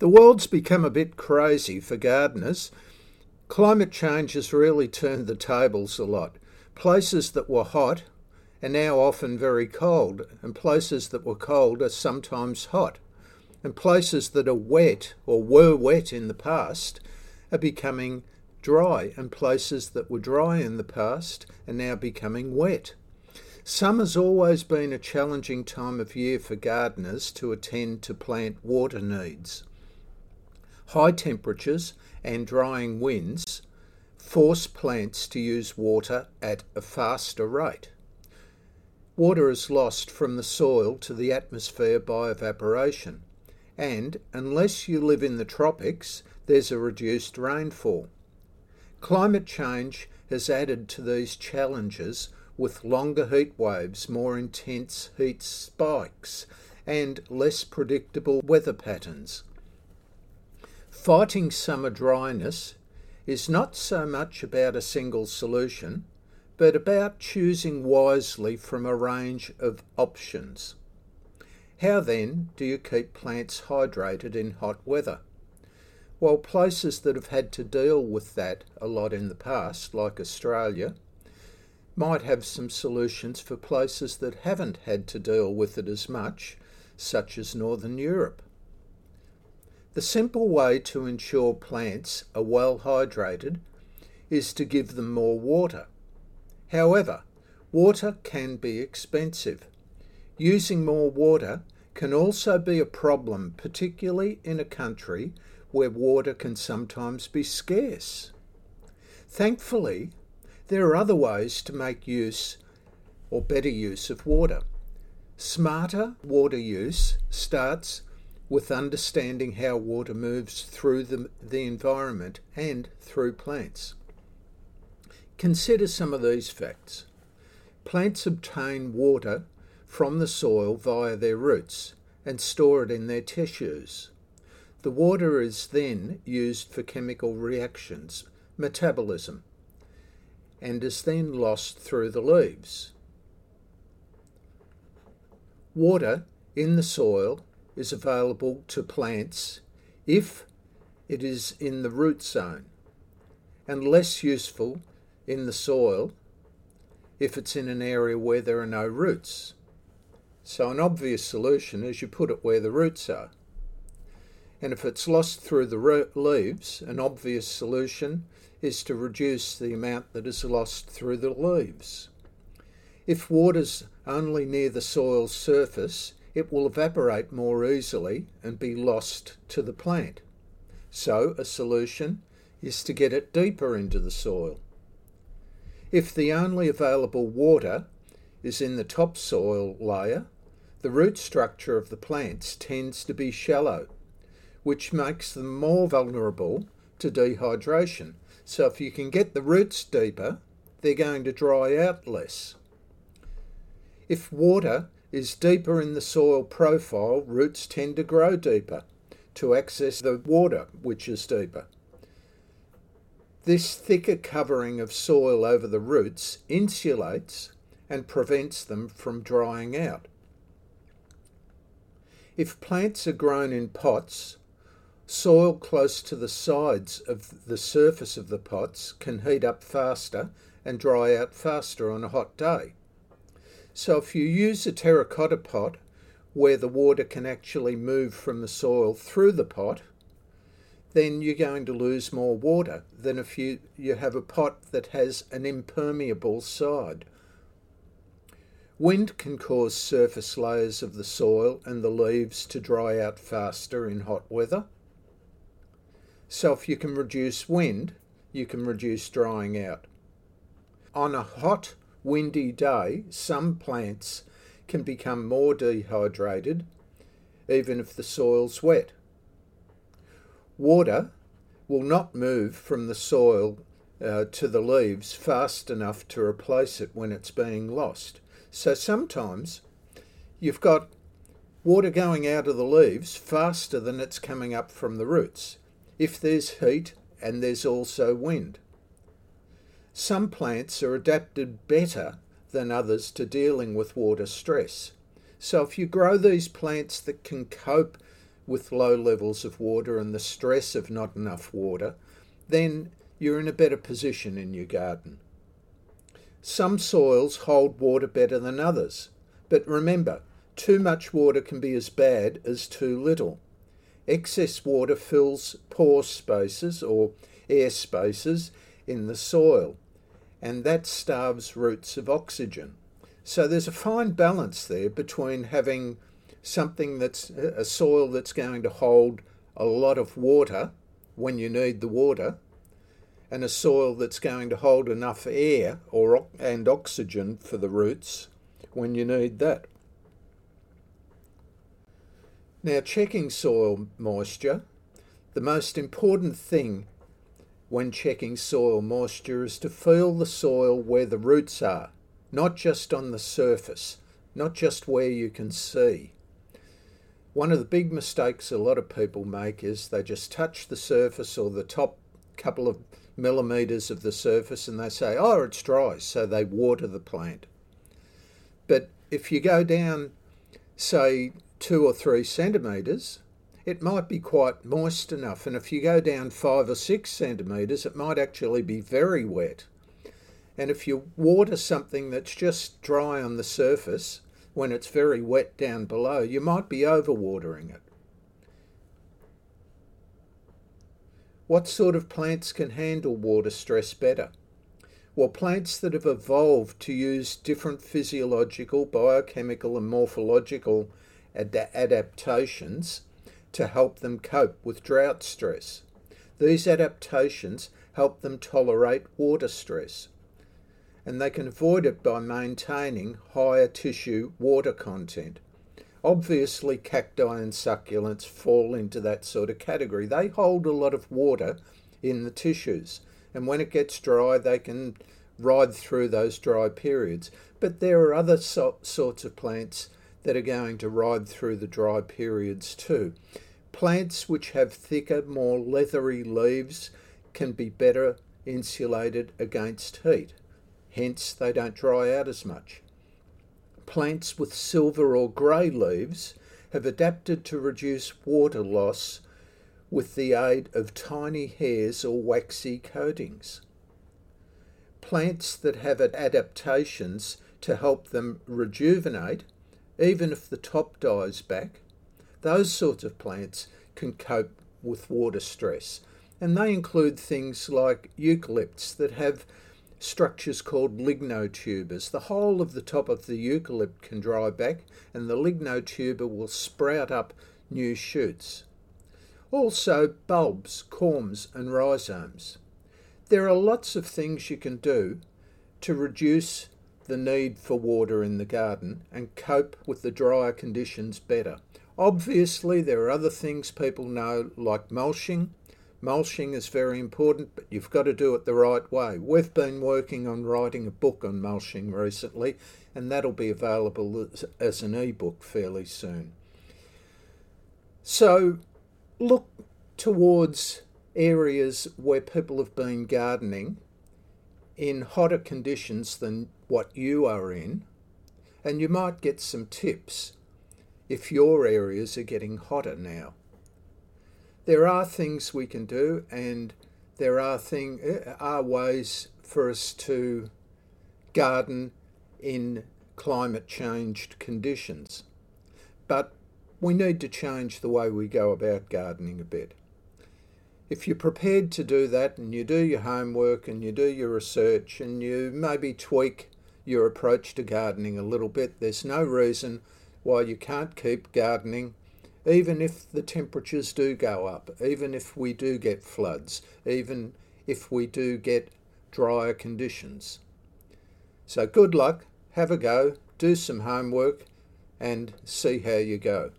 [0.00, 2.70] The world's become a bit crazy for gardeners.
[3.48, 6.36] Climate change has really turned the tables a lot.
[6.76, 8.04] Places that were hot
[8.62, 12.98] are now often very cold, and places that were cold are sometimes hot.
[13.64, 17.00] And places that are wet or were wet in the past
[17.50, 18.22] are becoming
[18.62, 22.94] dry, and places that were dry in the past are now becoming wet.
[23.64, 29.00] Summer's always been a challenging time of year for gardeners to attend to plant water
[29.00, 29.64] needs.
[30.92, 31.92] High temperatures
[32.24, 33.60] and drying winds
[34.16, 37.90] force plants to use water at a faster rate.
[39.14, 43.22] Water is lost from the soil to the atmosphere by evaporation,
[43.76, 48.08] and unless you live in the tropics, there's a reduced rainfall.
[49.02, 56.46] Climate change has added to these challenges with longer heat waves, more intense heat spikes,
[56.86, 59.42] and less predictable weather patterns.
[61.00, 62.74] Fighting summer dryness
[63.24, 66.04] is not so much about a single solution,
[66.58, 70.74] but about choosing wisely from a range of options.
[71.80, 75.20] How then do you keep plants hydrated in hot weather?
[76.20, 80.20] Well, places that have had to deal with that a lot in the past, like
[80.20, 80.94] Australia,
[81.96, 86.58] might have some solutions for places that haven't had to deal with it as much,
[86.96, 88.42] such as Northern Europe.
[89.98, 93.58] The simple way to ensure plants are well hydrated
[94.30, 95.88] is to give them more water.
[96.68, 97.24] However,
[97.72, 99.66] water can be expensive.
[100.36, 101.62] Using more water
[101.94, 105.32] can also be a problem, particularly in a country
[105.72, 108.30] where water can sometimes be scarce.
[109.28, 110.10] Thankfully,
[110.68, 112.56] there are other ways to make use
[113.30, 114.60] or better use of water.
[115.36, 118.02] Smarter water use starts
[118.48, 123.94] with understanding how water moves through the, the environment and through plants.
[125.36, 127.06] Consider some of these facts.
[127.84, 129.44] Plants obtain water
[129.86, 131.94] from the soil via their roots
[132.24, 134.10] and store it in their tissues.
[134.82, 138.24] The water is then used for chemical reactions,
[138.56, 139.44] metabolism,
[140.60, 142.92] and is then lost through the leaves.
[145.74, 146.24] Water
[146.56, 147.44] in the soil
[147.78, 149.60] is available to plants
[150.04, 150.44] if
[151.08, 152.66] it is in the root zone,
[153.68, 154.80] and less useful
[155.26, 156.12] in the soil
[157.20, 159.54] if it's in an area where there are no roots.
[160.42, 163.30] So, an obvious solution is you put it where the roots are.
[164.60, 168.24] And if it's lost through the leaves, an obvious solution
[168.60, 172.08] is to reduce the amount that is lost through the leaves.
[173.06, 179.36] If water's only near the soil's surface, it will evaporate more easily and be lost
[179.48, 180.20] to the plant.
[180.88, 182.22] So, a solution
[182.62, 184.60] is to get it deeper into the soil.
[185.90, 187.86] If the only available water
[188.44, 190.26] is in the topsoil layer,
[190.82, 193.88] the root structure of the plants tends to be shallow,
[194.62, 196.68] which makes them more vulnerable
[197.00, 198.14] to dehydration.
[198.44, 200.38] So, if you can get the roots deeper,
[200.82, 202.54] they're going to dry out less.
[204.08, 208.82] If water is deeper in the soil profile, roots tend to grow deeper
[209.34, 211.66] to access the water, which is deeper.
[213.44, 217.50] This thicker covering of soil over the roots insulates
[217.88, 220.08] and prevents them from drying out.
[222.36, 224.36] If plants are grown in pots,
[225.06, 230.30] soil close to the sides of the surface of the pots can heat up faster
[230.64, 232.74] and dry out faster on a hot day.
[233.78, 235.76] So if you use a terracotta pot
[236.34, 239.82] where the water can actually move from the soil through the pot,
[240.94, 244.88] then you're going to lose more water than if you, you have a pot that
[244.88, 247.04] has an impermeable side.
[248.80, 253.88] Wind can cause surface layers of the soil and the leaves to dry out faster
[253.88, 254.64] in hot weather.
[256.28, 257.92] So if you can reduce wind,
[258.32, 259.84] you can reduce drying out.
[260.96, 261.74] On a hot
[262.08, 264.24] windy day, some plants
[264.66, 266.66] can become more dehydrated
[267.48, 268.92] even if the soil's wet.
[270.58, 271.10] Water
[271.66, 273.58] will not move from the soil
[274.04, 278.20] uh, to the leaves fast enough to replace it when it's being lost.
[278.50, 279.62] So sometimes
[280.40, 280.88] you've got
[281.64, 285.58] water going out of the leaves faster than it's coming up from the roots
[285.98, 288.58] if there's heat and there's also wind.
[290.00, 292.18] Some plants are adapted better
[292.52, 294.92] than others to dealing with water stress.
[295.40, 297.98] So if you grow these plants that can cope
[298.46, 301.96] with low levels of water and the stress of not enough water,
[302.48, 305.18] then you're in a better position in your garden.
[306.42, 309.08] Some soils hold water better than others,
[309.48, 310.22] but remember,
[310.54, 313.40] too much water can be as bad as too little.
[314.06, 317.10] Excess water fills pore spaces or
[317.50, 318.52] air spaces
[318.86, 319.76] in the soil,
[320.40, 322.74] and that starves roots of oxygen.
[323.24, 325.98] So there's a fine balance there between having
[326.42, 329.20] something that's a soil that's going to hold
[329.56, 330.70] a lot of water
[331.16, 332.38] when you need the water
[333.30, 338.28] and a soil that's going to hold enough air or and oxygen for the roots
[338.72, 339.66] when you need that.
[342.62, 344.62] Now checking soil moisture,
[345.34, 346.86] the most important thing
[347.68, 351.90] when checking soil moisture is to feel the soil where the roots are,
[352.32, 353.98] not just on the surface,
[354.34, 356.12] not just where you can see.
[357.34, 360.76] One of the big mistakes a lot of people make is they just touch the
[360.76, 361.98] surface or the top
[362.36, 362.78] couple of
[363.16, 367.46] millimetres of the surface and they say, oh, it's dry, so they water the plant.
[368.66, 370.12] But if you go down,
[370.76, 373.18] say, two or three centimetres,
[373.68, 375.46] it might be quite moist enough.
[375.46, 379.66] And if you go down five or six centimetres, it might actually be very wet.
[380.56, 384.22] And if you water something that's just dry on the surface
[384.54, 387.82] when it's very wet down below, you might be overwatering it.
[391.46, 394.30] What sort of plants can handle water stress better?
[395.14, 400.88] Well, plants that have evolved to use different physiological, biochemical, and morphological
[401.36, 403.02] ad- adaptations
[403.52, 405.82] to help them cope with drought stress.
[406.38, 410.08] These adaptations help them tolerate water stress,
[411.04, 415.40] and they can avoid it by maintaining higher tissue water content.
[416.04, 420.06] Obviously, cacti and succulents fall into that sort of category.
[420.06, 421.58] They hold a lot of water
[422.02, 423.00] in the tissues,
[423.34, 424.96] and when it gets dry, they can
[425.38, 427.30] ride through those dry periods.
[427.58, 429.88] But there are other so- sorts of plants
[430.28, 433.14] that are going to ride through the dry periods too.
[433.72, 436.90] Plants which have thicker, more leathery leaves
[437.32, 440.34] can be better insulated against heat,
[440.90, 442.82] hence, they don't dry out as much.
[443.86, 446.34] Plants with silver or grey leaves
[446.74, 449.20] have adapted to reduce water loss
[449.90, 453.62] with the aid of tiny hairs or waxy coatings.
[455.00, 459.44] Plants that have adaptations to help them rejuvenate
[459.98, 461.80] even if the top dies back,
[462.42, 466.00] those sorts of plants can cope with water stress.
[466.40, 469.44] And they include things like eucalypts that have
[469.98, 472.10] structures called lignotubers.
[472.10, 476.48] The whole of the top of the eucalypt can dry back, and the lignotuber will
[476.48, 477.34] sprout up
[477.70, 478.64] new shoots.
[479.50, 482.58] Also, bulbs, corms, and rhizomes.
[483.28, 485.20] There are lots of things you can do
[485.80, 486.68] to reduce
[487.08, 491.58] the need for water in the garden and cope with the drier conditions better.
[491.98, 495.52] Obviously, there are other things people know, like mulching.
[496.00, 499.18] Mulching is very important, but you've got to do it the right way.
[499.18, 502.56] We've been working on writing a book on mulching recently,
[502.94, 504.28] and that'll be available
[504.60, 506.32] as an ebook fairly soon.
[508.04, 508.58] So,
[509.18, 509.48] look
[509.96, 510.82] towards
[511.16, 513.78] areas where people have been gardening
[514.78, 517.82] in hotter conditions than what you are in,
[518.64, 520.34] and you might get some tips
[521.08, 523.34] if your areas are getting hotter now.
[524.66, 526.72] There are things we can do, and
[527.16, 530.48] there are thing uh, are ways for us to
[531.32, 531.90] garden
[532.38, 532.84] in
[533.16, 535.24] climate changed conditions.
[536.06, 536.32] But
[536.80, 539.74] we need to change the way we go about gardening a bit
[540.90, 544.30] if you're prepared to do that and you do your homework and you do your
[544.30, 546.50] research and you maybe tweak
[546.84, 549.82] your approach to gardening a little bit, there's no reason
[550.22, 551.94] why you can't keep gardening
[552.48, 557.32] even if the temperatures do go up, even if we do get floods, even
[557.66, 558.70] if we do get
[559.10, 560.38] drier conditions.
[561.46, 564.44] So good luck, have a go, do some homework,
[564.98, 566.52] and see how you go.